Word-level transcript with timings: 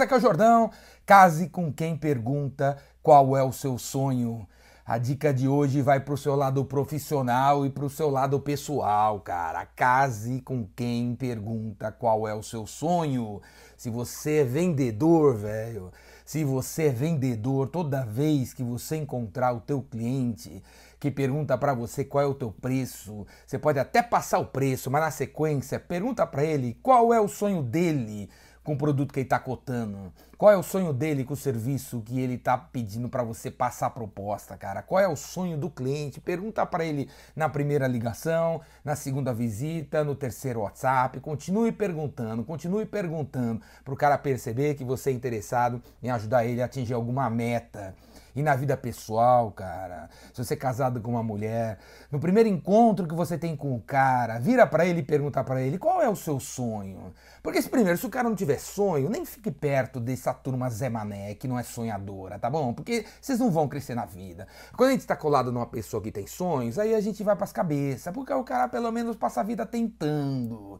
é 0.00 0.16
o 0.16 0.20
Jordão. 0.20 0.70
Case 1.04 1.48
com 1.48 1.72
quem 1.72 1.96
pergunta 1.96 2.76
qual 3.02 3.36
é 3.36 3.42
o 3.42 3.52
seu 3.52 3.78
sonho. 3.78 4.46
A 4.84 4.98
dica 4.98 5.34
de 5.34 5.48
hoje 5.48 5.82
vai 5.82 5.98
pro 5.98 6.16
seu 6.16 6.36
lado 6.36 6.64
profissional 6.64 7.66
e 7.66 7.70
pro 7.70 7.90
seu 7.90 8.08
lado 8.08 8.38
pessoal, 8.38 9.18
cara. 9.20 9.66
Case 9.66 10.40
com 10.42 10.64
quem 10.76 11.16
pergunta 11.16 11.90
qual 11.90 12.28
é 12.28 12.34
o 12.34 12.42
seu 12.42 12.66
sonho. 12.66 13.40
Se 13.76 13.90
você 13.90 14.38
é 14.38 14.44
vendedor, 14.44 15.34
velho, 15.34 15.90
se 16.24 16.44
você 16.44 16.84
é 16.84 16.90
vendedor, 16.90 17.68
toda 17.68 18.04
vez 18.04 18.54
que 18.54 18.62
você 18.62 18.96
encontrar 18.96 19.52
o 19.52 19.60
teu 19.60 19.82
cliente 19.82 20.62
que 20.98 21.10
pergunta 21.10 21.58
para 21.58 21.74
você 21.74 22.04
qual 22.04 22.24
é 22.24 22.26
o 22.26 22.34
teu 22.34 22.50
preço, 22.50 23.26
você 23.46 23.58
pode 23.58 23.78
até 23.78 24.02
passar 24.02 24.38
o 24.38 24.46
preço, 24.46 24.90
mas 24.90 25.02
na 25.02 25.10
sequência 25.10 25.78
pergunta 25.78 26.26
para 26.26 26.44
ele 26.44 26.78
qual 26.82 27.12
é 27.12 27.20
o 27.20 27.28
sonho 27.28 27.62
dele 27.62 28.30
com 28.66 28.72
o 28.72 28.76
produto 28.76 29.14
que 29.14 29.20
ele 29.20 29.26
está 29.26 29.38
cotando? 29.38 30.12
Qual 30.36 30.50
é 30.50 30.56
o 30.56 30.62
sonho 30.62 30.92
dele 30.92 31.24
com 31.24 31.34
o 31.34 31.36
serviço 31.36 32.02
que 32.04 32.20
ele 32.20 32.34
está 32.34 32.58
pedindo 32.58 33.08
para 33.08 33.22
você 33.22 33.48
passar 33.48 33.86
a 33.86 33.90
proposta, 33.90 34.56
cara? 34.56 34.82
Qual 34.82 35.00
é 35.00 35.06
o 35.06 35.14
sonho 35.14 35.56
do 35.56 35.70
cliente? 35.70 36.20
Pergunta 36.20 36.66
para 36.66 36.84
ele 36.84 37.08
na 37.36 37.48
primeira 37.48 37.86
ligação, 37.86 38.60
na 38.84 38.96
segunda 38.96 39.32
visita, 39.32 40.02
no 40.02 40.16
terceiro 40.16 40.62
WhatsApp. 40.62 41.20
Continue 41.20 41.70
perguntando, 41.70 42.42
continue 42.42 42.84
perguntando 42.84 43.62
para 43.84 43.94
o 43.94 43.96
cara 43.96 44.18
perceber 44.18 44.74
que 44.74 44.84
você 44.84 45.10
é 45.10 45.12
interessado 45.12 45.80
em 46.02 46.10
ajudar 46.10 46.44
ele 46.44 46.60
a 46.60 46.64
atingir 46.64 46.94
alguma 46.94 47.30
meta. 47.30 47.94
E 48.36 48.42
na 48.42 48.54
vida 48.54 48.76
pessoal, 48.76 49.50
cara, 49.50 50.10
se 50.34 50.44
você 50.44 50.52
é 50.52 50.56
casado 50.58 51.00
com 51.00 51.12
uma 51.12 51.22
mulher, 51.22 51.78
no 52.12 52.20
primeiro 52.20 52.46
encontro 52.46 53.08
que 53.08 53.14
você 53.14 53.38
tem 53.38 53.56
com 53.56 53.74
o 53.74 53.80
cara, 53.80 54.38
vira 54.38 54.66
para 54.66 54.84
ele 54.84 55.00
e 55.00 55.02
pergunta 55.02 55.42
para 55.42 55.62
ele 55.62 55.78
qual 55.78 56.02
é 56.02 56.08
o 56.08 56.14
seu 56.14 56.38
sonho. 56.38 57.14
Porque 57.42 57.62
se 57.62 57.70
primeiro, 57.70 57.96
se 57.96 58.04
o 58.04 58.10
cara 58.10 58.28
não 58.28 58.36
tiver 58.36 58.58
sonho, 58.58 59.08
nem 59.08 59.24
fique 59.24 59.50
perto 59.50 59.98
dessa 59.98 60.34
turma 60.34 60.68
Zé 60.68 60.90
Mané, 60.90 61.34
que 61.34 61.48
não 61.48 61.58
é 61.58 61.62
sonhadora, 61.62 62.38
tá 62.38 62.50
bom? 62.50 62.74
Porque 62.74 63.06
vocês 63.18 63.38
não 63.38 63.50
vão 63.50 63.66
crescer 63.68 63.94
na 63.94 64.04
vida. 64.04 64.46
Quando 64.76 64.90
a 64.90 64.92
gente 64.92 65.00
está 65.00 65.16
colado 65.16 65.50
numa 65.50 65.66
pessoa 65.66 66.02
que 66.02 66.12
tem 66.12 66.26
sonhos, 66.26 66.78
aí 66.78 66.94
a 66.94 67.00
gente 67.00 67.24
vai 67.24 67.34
pras 67.36 67.52
cabeças, 67.52 68.12
porque 68.12 68.34
o 68.34 68.44
cara 68.44 68.68
pelo 68.68 68.92
menos 68.92 69.16
passa 69.16 69.40
a 69.40 69.44
vida 69.44 69.64
tentando. 69.64 70.78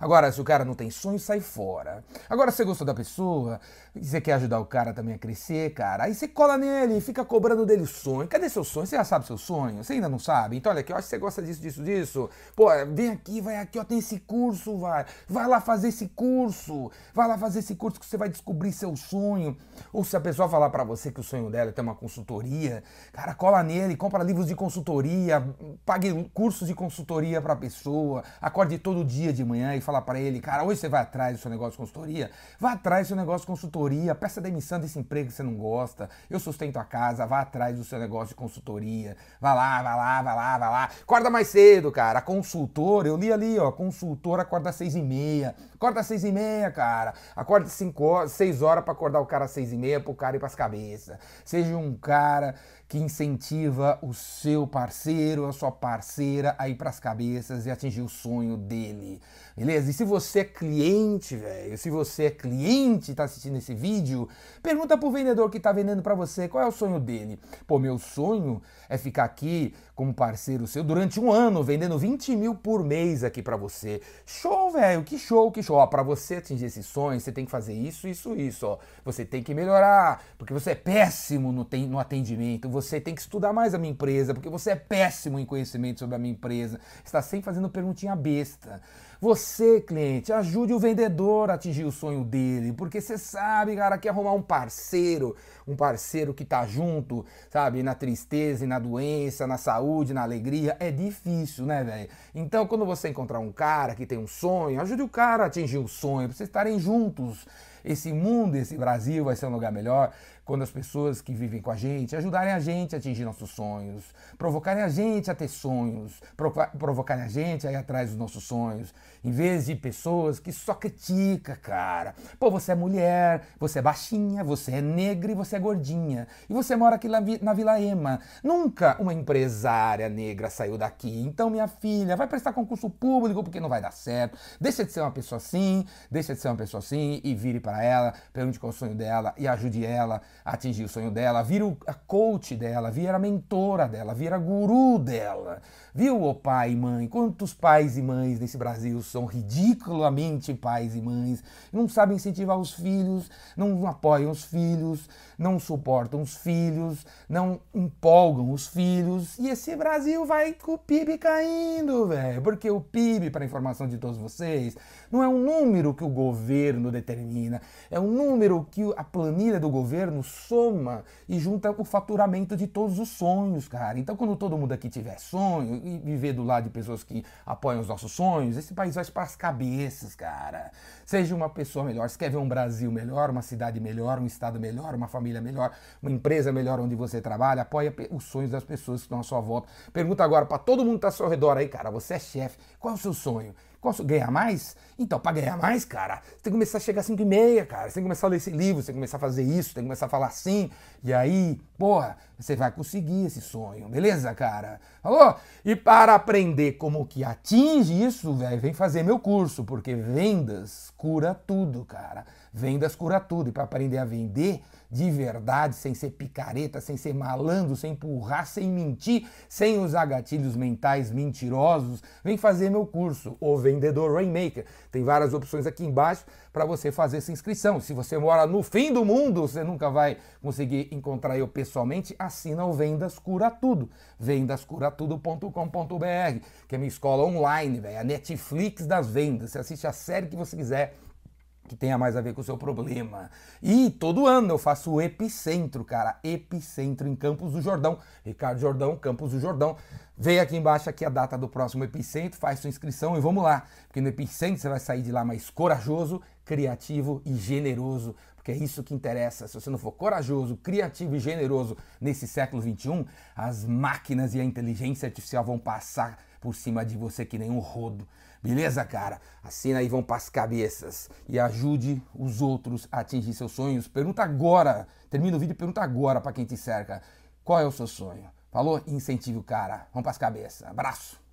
Agora, 0.00 0.30
se 0.30 0.40
o 0.40 0.44
cara 0.44 0.64
não 0.64 0.74
tem 0.74 0.90
sonho, 0.90 1.18
sai 1.18 1.40
fora. 1.40 2.04
Agora, 2.28 2.50
você 2.50 2.64
gostou 2.64 2.86
da 2.86 2.94
pessoa, 2.94 3.60
você 3.94 4.20
quer 4.20 4.34
ajudar 4.34 4.60
o 4.60 4.66
cara 4.66 4.92
também 4.92 5.14
a 5.14 5.18
crescer, 5.18 5.72
cara, 5.74 6.04
aí 6.04 6.14
você 6.14 6.28
cola 6.28 6.56
nele 6.56 7.00
fica 7.00 7.24
cobrando 7.24 7.64
dele 7.66 7.82
o 7.82 7.86
sonho. 7.86 8.28
Cadê 8.28 8.48
seu 8.48 8.62
sonho? 8.64 8.86
Você 8.86 8.96
já 8.96 9.04
sabe 9.04 9.26
seu 9.26 9.38
sonho? 9.38 9.82
Você 9.82 9.94
ainda 9.94 10.08
não 10.08 10.18
sabe? 10.18 10.56
Então, 10.56 10.70
olha 10.70 10.80
aqui, 10.80 10.92
eu 10.92 10.96
acho 10.96 11.06
que 11.06 11.10
você 11.10 11.18
gosta 11.18 11.42
disso, 11.42 11.60
disso, 11.60 11.82
disso. 11.82 12.30
Pô, 12.54 12.68
vem 12.92 13.10
aqui, 13.10 13.40
vai 13.40 13.56
aqui, 13.56 13.78
ó, 13.78 13.84
tem 13.84 13.98
esse 13.98 14.20
curso, 14.20 14.78
vai. 14.78 15.04
Vai 15.28 15.46
lá 15.46 15.60
fazer 15.60 15.88
esse 15.88 16.08
curso. 16.08 16.90
Vai 17.14 17.26
lá 17.26 17.36
fazer 17.38 17.60
esse 17.60 17.74
curso 17.74 17.98
que 17.98 18.06
você 18.06 18.16
vai 18.16 18.28
descobrir 18.28 18.72
seu 18.72 18.94
sonho. 18.96 19.56
Ou 19.92 20.04
se 20.04 20.16
a 20.16 20.20
pessoa 20.20 20.48
falar 20.48 20.70
para 20.70 20.84
você 20.84 21.10
que 21.10 21.20
o 21.20 21.22
sonho 21.22 21.50
dela 21.50 21.70
é 21.70 21.72
ter 21.72 21.80
uma 21.80 21.94
consultoria, 21.94 22.82
cara, 23.12 23.34
cola 23.34 23.62
nele, 23.62 23.96
compra 23.96 24.22
livros 24.22 24.46
de 24.46 24.54
consultoria, 24.54 25.42
pague 25.84 26.30
cursos 26.34 26.68
de 26.68 26.74
consultoria 26.74 27.40
pra 27.40 27.56
pessoa, 27.56 28.22
acorde 28.40 28.78
todo 28.78 29.04
dia 29.04 29.32
de 29.32 29.44
manhã 29.44 29.74
e 29.74 29.80
falar 29.88 30.02
para 30.02 30.20
ele, 30.20 30.38
cara, 30.38 30.64
hoje 30.64 30.80
você 30.80 30.88
vai 30.88 31.00
atrás 31.00 31.34
do 31.34 31.40
seu 31.40 31.50
negócio 31.50 31.72
de 31.72 31.78
consultoria? 31.78 32.30
Vá 32.60 32.72
atrás 32.72 33.06
do 33.06 33.08
seu 33.08 33.16
negócio 33.16 33.40
de 33.40 33.46
consultoria, 33.46 34.14
peça 34.14 34.38
demissão 34.38 34.78
desse 34.78 34.98
emprego 34.98 35.28
que 35.28 35.34
você 35.34 35.42
não 35.42 35.54
gosta, 35.54 36.10
eu 36.28 36.38
sustento 36.38 36.76
a 36.76 36.84
casa, 36.84 37.24
vá 37.24 37.40
atrás 37.40 37.78
do 37.78 37.84
seu 37.84 37.98
negócio 37.98 38.28
de 38.28 38.34
consultoria, 38.34 39.16
vá 39.40 39.54
lá, 39.54 39.82
vá 39.82 39.96
lá, 39.96 40.22
vá 40.22 40.34
lá, 40.34 40.58
vá 40.58 40.68
lá. 40.68 40.84
Acorda 41.00 41.30
mais 41.30 41.48
cedo, 41.48 41.90
cara, 41.90 42.18
a 42.18 42.22
consultora, 42.22 43.08
eu 43.08 43.16
li 43.16 43.32
ali, 43.32 43.58
ó, 43.58 43.72
consultora 43.72 44.42
acorda 44.42 44.68
às 44.68 44.76
seis 44.76 44.94
e 44.94 45.00
meia, 45.00 45.54
acorda 45.78 46.00
às 46.00 46.06
seis 46.06 46.24
e 46.24 46.32
meia, 46.32 46.70
cara, 46.72 47.14
acorda 47.36 47.66
às 47.66 47.72
cinco 47.72 48.02
horas, 48.04 48.32
seis 48.32 48.62
horas 48.62 48.82
para 48.82 48.92
acordar 48.92 49.20
o 49.20 49.26
cara 49.26 49.44
às 49.44 49.52
seis 49.52 49.72
e 49.72 49.76
meia, 49.76 50.00
pro 50.00 50.12
cara 50.12 50.36
ir 50.36 50.40
pras 50.40 50.56
cabeças. 50.56 51.16
Seja 51.44 51.76
um 51.76 51.94
cara 51.94 52.56
que 52.88 52.98
incentiva 52.98 53.98
o 54.02 54.14
seu 54.14 54.66
parceiro, 54.66 55.46
a 55.46 55.52
sua 55.52 55.70
parceira 55.70 56.56
a 56.58 56.68
ir 56.68 56.74
pras 56.74 56.98
cabeças 56.98 57.66
e 57.66 57.70
atingir 57.70 58.00
o 58.00 58.08
sonho 58.08 58.56
dele. 58.56 59.20
Beleza? 59.54 59.90
E 59.90 59.92
se 59.92 60.04
você 60.04 60.40
é 60.40 60.44
cliente, 60.44 61.36
velho, 61.36 61.76
se 61.76 61.90
você 61.90 62.24
é 62.24 62.30
cliente 62.30 63.12
e 63.12 63.14
tá 63.14 63.24
assistindo 63.24 63.56
esse 63.56 63.74
vídeo, 63.74 64.26
pergunta 64.62 64.96
pro 64.96 65.10
vendedor 65.10 65.50
que 65.50 65.60
tá 65.60 65.70
vendendo 65.70 66.02
para 66.02 66.14
você 66.14 66.48
qual 66.48 66.64
é 66.64 66.66
o 66.66 66.72
sonho 66.72 66.98
dele. 66.98 67.38
Pô, 67.66 67.78
meu 67.78 67.98
sonho 67.98 68.62
é 68.88 68.96
ficar 68.96 69.24
aqui 69.24 69.74
como 69.94 70.14
parceiro 70.14 70.66
seu 70.66 70.82
durante 70.82 71.20
um 71.20 71.30
ano, 71.30 71.62
vendendo 71.62 71.98
20 71.98 72.36
mil 72.36 72.54
por 72.54 72.82
mês 72.82 73.22
aqui 73.22 73.42
para 73.42 73.56
você. 73.56 74.00
Show, 74.24 74.70
velho, 74.70 75.02
que 75.02 75.18
show, 75.18 75.52
que 75.52 75.62
show. 75.68 75.76
Ó, 75.76 75.86
pra 75.86 76.02
você 76.02 76.36
atingir 76.36 76.66
esse 76.66 76.82
sonho, 76.82 77.20
você 77.20 77.30
tem 77.30 77.44
que 77.44 77.50
fazer 77.50 77.74
isso, 77.74 78.08
isso, 78.08 78.34
isso, 78.34 78.66
ó. 78.66 78.78
Você 79.04 79.24
tem 79.24 79.42
que 79.42 79.54
melhorar, 79.54 80.22
porque 80.38 80.52
você 80.52 80.70
é 80.70 80.74
péssimo 80.74 81.52
no, 81.52 81.68
no 81.88 81.98
atendimento. 81.98 82.68
Você 82.68 83.00
tem 83.00 83.14
que 83.14 83.20
estudar 83.20 83.52
mais 83.52 83.74
a 83.74 83.78
minha 83.78 83.92
empresa, 83.92 84.32
porque 84.32 84.48
você 84.48 84.70
é 84.70 84.76
péssimo 84.76 85.38
em 85.38 85.44
conhecimento 85.44 86.00
sobre 86.00 86.16
a 86.16 86.18
minha 86.18 86.32
empresa. 86.32 86.80
Está 87.04 87.20
sempre 87.20 87.44
fazendo 87.44 87.68
perguntinha 87.68 88.16
besta. 88.16 88.80
Você, 89.20 89.80
cliente, 89.80 90.32
ajude 90.32 90.72
o 90.72 90.78
vendedor 90.78 91.50
a 91.50 91.54
atingir 91.54 91.82
o 91.82 91.90
sonho 91.90 92.22
dele, 92.22 92.72
porque 92.72 93.00
você 93.00 93.18
sabe, 93.18 93.74
cara, 93.74 93.98
que 93.98 94.08
arrumar 94.08 94.32
um 94.32 94.40
parceiro, 94.40 95.34
um 95.66 95.74
parceiro 95.74 96.32
que 96.32 96.44
tá 96.44 96.64
junto, 96.64 97.26
sabe, 97.50 97.82
na 97.82 97.96
tristeza 97.96 98.64
e 98.64 98.68
na 98.68 98.78
doença, 98.78 99.44
na 99.44 99.58
saúde, 99.58 100.14
na 100.14 100.22
alegria, 100.22 100.76
é 100.78 100.92
difícil, 100.92 101.66
né, 101.66 101.82
velho? 101.82 102.08
Então, 102.32 102.64
quando 102.64 102.86
você 102.86 103.08
encontrar 103.08 103.40
um 103.40 103.50
cara 103.50 103.96
que 103.96 104.06
tem 104.06 104.18
um 104.18 104.28
sonho, 104.28 104.80
ajude 104.80 105.02
o 105.02 105.08
cara 105.08 105.42
a 105.42 105.46
atingir 105.48 105.78
o 105.78 105.88
sonho, 105.88 106.28
pra 106.28 106.36
vocês 106.36 106.48
estarem 106.48 106.78
juntos. 106.78 107.44
Esse 107.84 108.12
mundo, 108.12 108.56
esse 108.56 108.76
Brasil 108.76 109.24
vai 109.24 109.36
ser 109.36 109.46
um 109.46 109.50
lugar 109.50 109.72
melhor 109.72 110.12
quando 110.48 110.62
as 110.62 110.70
pessoas 110.70 111.20
que 111.20 111.34
vivem 111.34 111.60
com 111.60 111.70
a 111.70 111.76
gente 111.76 112.16
ajudarem 112.16 112.54
a 112.54 112.58
gente 112.58 112.94
a 112.94 112.98
atingir 112.98 113.22
nossos 113.22 113.50
sonhos, 113.50 114.02
provocarem 114.38 114.82
a 114.82 114.88
gente 114.88 115.30
a 115.30 115.34
ter 115.34 115.46
sonhos, 115.46 116.22
provocarem 116.78 117.22
a 117.22 117.28
gente 117.28 117.66
a 117.66 117.72
ir 117.72 117.76
atrás 117.76 118.08
dos 118.08 118.18
nossos 118.18 118.44
sonhos, 118.44 118.94
em 119.22 119.30
vez 119.30 119.66
de 119.66 119.74
pessoas 119.74 120.40
que 120.40 120.50
só 120.50 120.72
critica, 120.72 121.54
cara. 121.54 122.14
Pô, 122.40 122.50
você 122.50 122.72
é 122.72 122.74
mulher, 122.74 123.42
você 123.60 123.80
é 123.80 123.82
baixinha, 123.82 124.42
você 124.42 124.72
é 124.72 124.80
negra 124.80 125.32
e 125.32 125.34
você 125.34 125.56
é 125.56 125.58
gordinha. 125.58 126.26
E 126.48 126.54
você 126.54 126.74
mora 126.74 126.96
aqui 126.96 127.08
na 127.08 127.52
Vila 127.52 127.78
Ema. 127.78 128.18
Nunca 128.42 128.96
uma 128.98 129.12
empresária 129.12 130.08
negra 130.08 130.48
saiu 130.48 130.78
daqui. 130.78 131.24
Então, 131.26 131.50
minha 131.50 131.68
filha, 131.68 132.16
vai 132.16 132.26
prestar 132.26 132.54
concurso 132.54 132.88
público 132.88 133.44
porque 133.44 133.60
não 133.60 133.68
vai 133.68 133.82
dar 133.82 133.92
certo. 133.92 134.38
Deixa 134.58 134.82
de 134.82 134.92
ser 134.92 135.02
uma 135.02 135.10
pessoa 135.10 135.36
assim, 135.36 135.84
deixa 136.10 136.34
de 136.34 136.40
ser 136.40 136.48
uma 136.48 136.56
pessoa 136.56 136.78
assim 136.78 137.20
e 137.22 137.34
vire 137.34 137.60
para 137.60 137.67
ela, 137.70 138.14
pergunte 138.32 138.58
qual 138.58 138.70
é 138.70 138.74
o 138.74 138.76
sonho 138.76 138.94
dela 138.94 139.34
e 139.36 139.46
ajude 139.46 139.84
ela 139.84 140.22
a 140.44 140.52
atingir 140.54 140.84
o 140.84 140.88
sonho 140.88 141.10
dela. 141.10 141.42
Vira 141.42 141.76
a 141.86 141.94
coach 141.94 142.54
dela, 142.54 142.90
vira 142.90 143.16
a 143.16 143.18
mentora 143.18 143.88
dela, 143.88 144.14
vira 144.14 144.36
a 144.36 144.38
guru 144.38 144.98
dela. 144.98 145.60
Viu, 145.94 146.22
ô 146.22 146.34
pai 146.34 146.72
e 146.72 146.76
mãe? 146.76 147.08
Quantos 147.08 147.52
pais 147.52 147.98
e 147.98 148.02
mães 148.02 148.38
nesse 148.38 148.56
Brasil 148.56 149.02
são 149.02 149.24
ridiculamente 149.24 150.54
pais 150.54 150.94
e 150.94 151.00
mães, 151.00 151.42
não 151.72 151.88
sabem 151.88 152.16
incentivar 152.16 152.56
os 152.56 152.72
filhos, 152.72 153.30
não 153.56 153.86
apoiam 153.86 154.30
os 154.30 154.44
filhos, 154.44 155.08
não 155.36 155.58
suportam 155.58 156.22
os 156.22 156.36
filhos, 156.36 157.04
não 157.28 157.60
empolgam 157.74 158.52
os 158.52 158.68
filhos. 158.68 159.38
E 159.38 159.48
esse 159.48 159.74
Brasil 159.74 160.24
vai 160.24 160.52
com 160.52 160.74
o 160.74 160.78
PIB 160.78 161.18
caindo, 161.18 162.06
velho. 162.06 162.42
Porque 162.42 162.70
o 162.70 162.80
PIB, 162.80 163.30
para 163.30 163.44
informação 163.44 163.88
de 163.88 163.98
todos 163.98 164.18
vocês, 164.18 164.76
não 165.10 165.22
é 165.22 165.28
um 165.28 165.38
número 165.38 165.94
que 165.94 166.04
o 166.04 166.08
governo 166.08 166.90
determina, 166.90 167.57
é 167.90 167.98
um 167.98 168.10
número 168.10 168.66
que 168.70 168.82
a 168.96 169.04
planilha 169.04 169.58
do 169.58 169.68
governo 169.70 170.22
soma 170.22 171.04
e 171.28 171.38
junta 171.38 171.70
o 171.76 171.84
faturamento 171.84 172.56
de 172.56 172.66
todos 172.66 172.98
os 172.98 173.08
sonhos, 173.08 173.68
cara. 173.68 173.98
Então, 173.98 174.16
quando 174.16 174.36
todo 174.36 174.56
mundo 174.56 174.72
aqui 174.72 174.88
tiver 174.88 175.18
sonho, 175.18 175.80
e 175.84 175.98
viver 175.98 176.32
do 176.32 176.42
lado 176.42 176.64
de 176.64 176.70
pessoas 176.70 177.02
que 177.02 177.24
apoiam 177.44 177.80
os 177.80 177.88
nossos 177.88 178.12
sonhos, 178.12 178.56
esse 178.56 178.74
país 178.74 178.94
vai 178.94 179.04
para 179.04 179.22
as 179.22 179.36
cabeças, 179.36 180.14
cara. 180.14 180.70
Seja 181.04 181.34
uma 181.34 181.48
pessoa 181.48 181.84
melhor. 181.84 182.08
Se 182.08 182.18
quer 182.18 182.30
ver 182.30 182.36
um 182.36 182.48
Brasil 182.48 182.90
melhor, 182.90 183.30
uma 183.30 183.42
cidade 183.42 183.80
melhor, 183.80 184.18
um 184.18 184.26
estado 184.26 184.60
melhor, 184.60 184.94
uma 184.94 185.08
família 185.08 185.40
melhor, 185.40 185.72
uma 186.02 186.10
empresa 186.10 186.52
melhor 186.52 186.80
onde 186.80 186.94
você 186.94 187.20
trabalha, 187.20 187.62
apoia 187.62 187.94
os 188.10 188.24
sonhos 188.24 188.50
das 188.50 188.64
pessoas 188.64 189.00
que 189.00 189.06
estão 189.06 189.20
à 189.20 189.22
sua 189.22 189.40
volta. 189.40 189.68
Pergunta 189.92 190.22
agora 190.24 190.46
para 190.46 190.58
todo 190.58 190.84
mundo 190.84 190.92
que 190.92 191.06
está 191.06 191.08
ao 191.08 191.12
seu 191.12 191.28
redor 191.28 191.56
aí, 191.56 191.68
cara. 191.68 191.90
Você 191.90 192.14
é 192.14 192.18
chefe. 192.18 192.58
Qual 192.78 192.92
é 192.92 192.96
o 192.96 193.00
seu 193.00 193.12
sonho? 193.12 193.54
Posso 193.80 194.02
ganhar 194.04 194.30
mais? 194.30 194.76
Então, 194.98 195.20
para 195.20 195.32
ganhar 195.32 195.56
mais, 195.56 195.84
cara, 195.84 196.20
você 196.24 196.42
tem 196.42 196.42
que 196.44 196.50
começar 196.50 196.78
a 196.78 196.80
chegar 196.80 197.00
às 197.00 197.06
5 197.06 197.22
e 197.22 197.24
meia, 197.24 197.64
cara. 197.64 197.88
Você 197.88 197.94
tem 197.94 198.02
que 198.02 198.06
começar 198.06 198.26
a 198.26 198.30
ler 198.30 198.38
esse 198.38 198.50
livro, 198.50 198.82
você 198.82 198.86
tem 198.86 198.94
que 198.94 198.98
começar 198.98 199.18
a 199.18 199.20
fazer 199.20 199.44
isso, 199.44 199.72
tem 199.72 199.84
que 199.84 199.86
começar 199.86 200.06
a 200.06 200.08
falar 200.08 200.26
assim. 200.26 200.68
E 201.04 201.14
aí, 201.14 201.60
porra, 201.78 202.16
você 202.36 202.56
vai 202.56 202.72
conseguir 202.72 203.26
esse 203.26 203.40
sonho, 203.40 203.88
beleza, 203.88 204.34
cara? 204.34 204.80
Falou? 205.00 205.36
E 205.64 205.76
para 205.76 206.16
aprender 206.16 206.72
como 206.72 207.06
que 207.06 207.22
atinge 207.22 208.02
isso, 208.02 208.34
velho, 208.34 208.60
vem 208.60 208.72
fazer 208.72 209.04
meu 209.04 209.20
curso, 209.20 209.62
porque 209.62 209.94
vendas 209.94 210.92
cura 210.96 211.32
tudo, 211.32 211.84
cara. 211.84 212.26
Vendas 212.52 212.94
cura 212.94 213.20
tudo. 213.20 213.48
E 213.48 213.52
para 213.52 213.64
aprender 213.64 213.98
a 213.98 214.04
vender 214.04 214.62
de 214.90 215.10
verdade, 215.10 215.74
sem 215.74 215.94
ser 215.94 216.10
picareta, 216.10 216.80
sem 216.80 216.96
ser 216.96 217.12
malandro, 217.12 217.76
sem 217.76 217.92
empurrar, 217.92 218.46
sem 218.46 218.70
mentir, 218.70 219.28
sem 219.48 219.78
usar 219.78 220.06
gatilhos 220.06 220.56
mentais 220.56 221.10
mentirosos, 221.10 222.02
vem 222.24 222.38
fazer 222.38 222.70
meu 222.70 222.86
curso, 222.86 223.36
O 223.38 223.58
Vendedor 223.58 224.14
Rainmaker. 224.14 224.64
Tem 224.90 225.04
várias 225.04 225.34
opções 225.34 225.66
aqui 225.66 225.84
embaixo 225.84 226.24
para 226.52 226.64
você 226.64 226.90
fazer 226.90 227.18
essa 227.18 227.30
inscrição. 227.30 227.80
Se 227.80 227.92
você 227.92 228.16
mora 228.16 228.46
no 228.46 228.62
fim 228.62 228.90
do 228.92 229.04
mundo, 229.04 229.42
você 229.42 229.62
nunca 229.62 229.90
vai 229.90 230.16
conseguir 230.42 230.88
encontrar 230.90 231.38
eu 231.38 231.46
pessoalmente, 231.46 232.16
assina 232.18 232.64
o 232.64 232.72
Vendas 232.72 233.18
Cura 233.18 233.50
Tudo. 233.50 233.90
vendascuratudo.com.br, 234.18 236.40
que 236.66 236.74
é 236.74 236.78
minha 236.78 236.88
escola 236.88 237.24
online, 237.24 237.78
véio, 237.78 238.00
a 238.00 238.04
Netflix 238.04 238.86
das 238.86 239.08
vendas. 239.08 239.50
Você 239.50 239.58
assiste 239.58 239.86
a 239.86 239.92
série 239.92 240.28
que 240.28 240.36
você 240.36 240.56
quiser 240.56 240.94
que 241.68 241.76
tenha 241.76 241.96
mais 241.96 242.16
a 242.16 242.20
ver 242.20 242.34
com 242.34 242.40
o 242.40 242.44
seu 242.44 242.56
problema. 242.56 243.30
E 243.62 243.90
todo 243.90 244.26
ano 244.26 244.50
eu 244.50 244.58
faço 244.58 244.92
o 244.92 245.00
Epicentro, 245.00 245.84
cara. 245.84 246.18
Epicentro 246.24 247.06
em 247.06 247.14
Campos 247.14 247.52
do 247.52 247.62
Jordão. 247.62 247.98
Ricardo 248.24 248.58
Jordão, 248.58 248.96
Campos 248.96 249.30
do 249.30 249.38
Jordão. 249.38 249.76
Vem 250.16 250.40
aqui 250.40 250.56
embaixo 250.56 250.90
aqui 250.90 251.04
a 251.04 251.08
data 251.08 251.38
do 251.38 251.48
próximo 251.48 251.84
Epicentro, 251.84 252.40
faz 252.40 252.58
sua 252.58 252.68
inscrição 252.68 253.16
e 253.16 253.20
vamos 253.20 253.44
lá. 253.44 253.64
Porque 253.86 254.00
no 254.00 254.08
Epicentro 254.08 254.60
você 254.60 254.68
vai 254.68 254.80
sair 254.80 255.02
de 255.02 255.12
lá 255.12 255.24
mais 255.24 255.48
corajoso, 255.50 256.20
criativo 256.44 257.22
e 257.24 257.36
generoso. 257.36 258.16
É 258.50 258.56
isso 258.56 258.82
que 258.82 258.94
interessa. 258.94 259.46
Se 259.46 259.54
você 259.54 259.68
não 259.68 259.78
for 259.78 259.92
corajoso, 259.92 260.56
criativo 260.56 261.16
e 261.16 261.18
generoso 261.18 261.76
nesse 262.00 262.26
século 262.26 262.62
XXI, 262.62 263.06
as 263.36 263.64
máquinas 263.64 264.34
e 264.34 264.40
a 264.40 264.44
inteligência 264.44 265.06
artificial 265.06 265.44
vão 265.44 265.58
passar 265.58 266.18
por 266.40 266.54
cima 266.54 266.84
de 266.84 266.96
você 266.96 267.24
que 267.24 267.38
nem 267.38 267.50
um 267.50 267.58
rodo. 267.58 268.06
Beleza, 268.42 268.84
cara? 268.84 269.20
Assina 269.42 269.80
aí, 269.80 269.88
vão 269.88 270.02
para 270.02 270.16
as 270.16 270.28
cabeças 270.28 271.10
e 271.28 271.38
ajude 271.38 272.02
os 272.14 272.40
outros 272.40 272.86
a 272.90 273.00
atingir 273.00 273.34
seus 273.34 273.52
sonhos. 273.52 273.88
Pergunta 273.88 274.22
agora, 274.22 274.86
termina 275.10 275.36
o 275.36 275.40
vídeo 275.40 275.52
e 275.52 275.56
pergunta 275.56 275.82
agora 275.82 276.20
para 276.20 276.32
quem 276.32 276.44
te 276.44 276.56
cerca. 276.56 277.02
Qual 277.42 277.58
é 277.60 277.66
o 277.66 277.72
seu 277.72 277.86
sonho? 277.86 278.30
Falou? 278.50 278.80
Incentive 278.86 279.38
o 279.38 279.42
cara. 279.42 279.88
Vamos 279.92 280.04
para 280.04 280.10
as 280.10 280.18
cabeças. 280.18 280.66
Abraço. 280.66 281.27